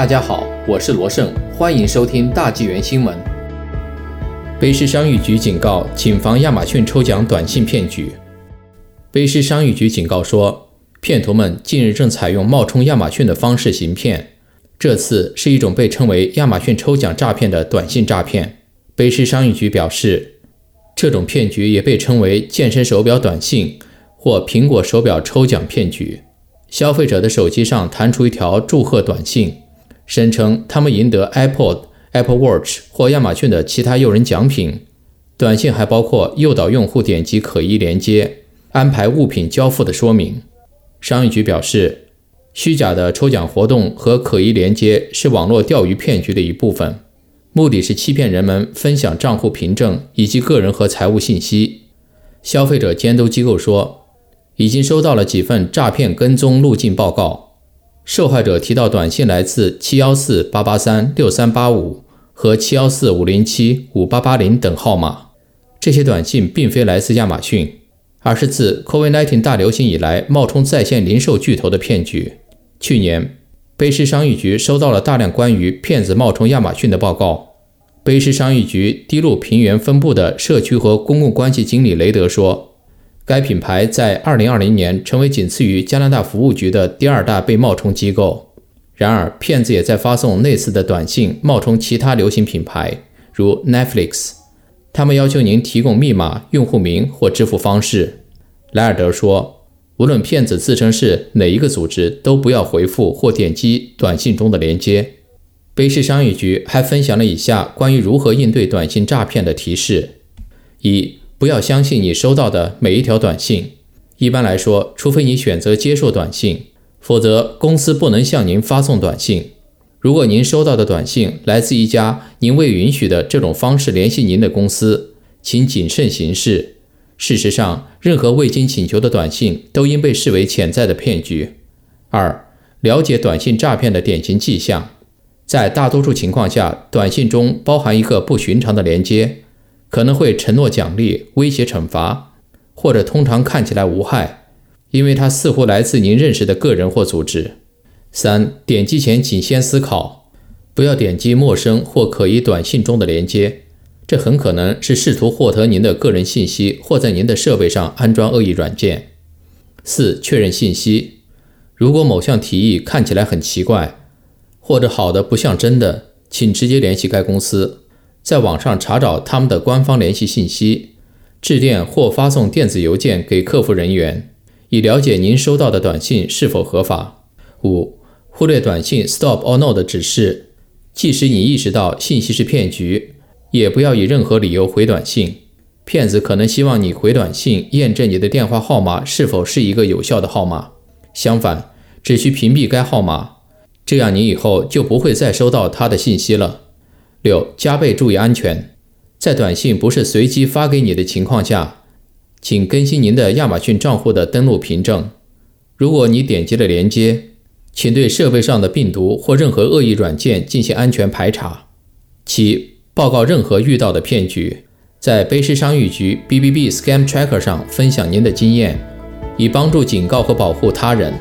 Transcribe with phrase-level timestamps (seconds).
[0.00, 3.14] 大家好，我是罗胜，欢迎收听大纪元新闻。
[4.58, 8.10] 卑诗商誉局警告，谨防亚马逊抽奖短信骗局。
[9.12, 10.70] 卑诗商誉局警告说，
[11.02, 14.30] 骗徒们近日正采用冒充亚马逊的方式行骗，
[14.78, 18.60] 这次是一种被称为亚马逊抽奖诈骗的短信诈骗。
[18.96, 20.36] 卑诗商誉局表示，
[20.96, 23.78] 这种骗局也被称为健身手表短信
[24.16, 26.22] 或苹果手表抽奖骗局。
[26.70, 29.56] 消费者的手机上弹出一条祝贺短信，
[30.10, 34.80] 声称他们赢得 iPod、Apple Watch 或亚马逊的其他诱人奖品。
[35.36, 38.38] 短信还包括诱导用户点击可疑链接、
[38.72, 40.42] 安排物品交付的说明。
[41.00, 42.08] 商业局表示，
[42.52, 46.98] 虚假的抽奖活动和可疑链接是网络钓鱼骗局的一部分，
[47.52, 51.82] 目的是欺骗人们分享账户凭证以及个人和财务信息。
[52.42, 53.98] 消费者监督机构说。
[54.56, 57.49] 已经收到了几份诈骗跟踪路径报告，
[58.04, 65.28] 受害者提到短信来自七幺四八八三六三八五和七幺四五零七五八八零等号码。
[65.78, 67.80] 这些短信并非来自亚马逊，
[68.20, 72.34] 而是自 COVID-19 大流行以来冒充在线零售巨头的骗局。
[72.78, 73.38] 去年，
[73.78, 77.54] 卑诗商业局收到了大量关于骗子冒充亚马逊的报告。
[78.04, 82.69] 卑诗商业局低露平原分部的社区和公共关系经理雷德说。
[83.30, 88.56] 该品牌在2020年成为仅次于加拿大服务局的第二大被冒充机构。
[88.96, 94.32] 然而，骗子也在发送类似的短信，冒充其他流行品牌，如 Netflix。
[94.92, 98.24] 他们要求您提供密码、用户名或支付方式。
[98.72, 105.08] 莱尔德说：“无论骗子自称是哪一个组织，都不要回复或点击短信中的连接。”
[105.76, 110.16] 卑诗商业局还分享了以下关于如何应对短信诈骗的提示：
[110.80, 111.19] 一。
[111.40, 113.70] 不要相信你收到的每一条短信。
[114.18, 116.66] 一般来说，除非你选择接受短信，
[117.00, 119.52] 否则公司不能向您发送短信。
[120.00, 126.76] 如果您收到的短信来自一家您未允许的这种方式联系您的公司，请谨慎行事。
[127.16, 131.54] 事实上，任何未经请求的短信都应被视为潜在的骗局。
[132.10, 132.48] 二、
[132.80, 134.90] 了解短信诈骗的典型迹象。
[135.46, 139.44] 在大多数情况下，短信中包含一个不寻常的连接。
[139.90, 142.36] 可能会承诺奖励、威胁惩罚，
[142.74, 144.46] 或者通常看起来无害，
[144.92, 147.58] 因为它似乎来自您认识的个人或组织。
[148.10, 150.30] 三、点击前请先思考，
[150.72, 153.62] 不要点击陌生或可疑短信中的连接，
[154.06, 159.08] 这很可能是试图获得您的个人信息或在您的设备上安装恶意软件。
[159.84, 161.20] 四、确认信息，
[161.74, 163.98] 如果某项提议看起来很奇怪，
[164.58, 167.84] 或者好的不像真的，请直接联系该公司。
[168.22, 170.90] 在网上查找他们的官方联系信息，
[171.40, 174.34] 致电或发送电子邮件给客服人员，
[174.68, 177.24] 以了解您收到的短信是否合法。
[177.64, 177.98] 五、
[178.28, 180.50] 忽略短信 “Stop or No” 的指示，
[180.92, 183.14] 即使你意识到信息是骗局，
[183.50, 185.36] 也不要以任何理由回短信。
[185.84, 190.70] 骗子可能希望你回短信验证你的电话号码是否是一个有效的号码。
[191.12, 193.38] 相反，只需屏蔽该号码，
[193.84, 196.60] 这样你以后就不会再收到他的信息了。
[197.22, 198.74] 六，加倍注意安全。
[199.18, 201.82] 在短信不是随机发给你的情况下，
[202.40, 205.10] 请更新您的亚马逊账户的登录凭证。
[205.76, 207.24] 如果你点击了连接，
[207.72, 211.66] 请对设备上的病毒或任何恶意软件进行安全排查。
[212.24, 214.64] 七，报告任何遇到的骗局，
[214.98, 218.78] 在卑诗商誉局 BBB Scam Tracker 上分享您的经验，
[219.36, 221.12] 以帮助警告和保护他人。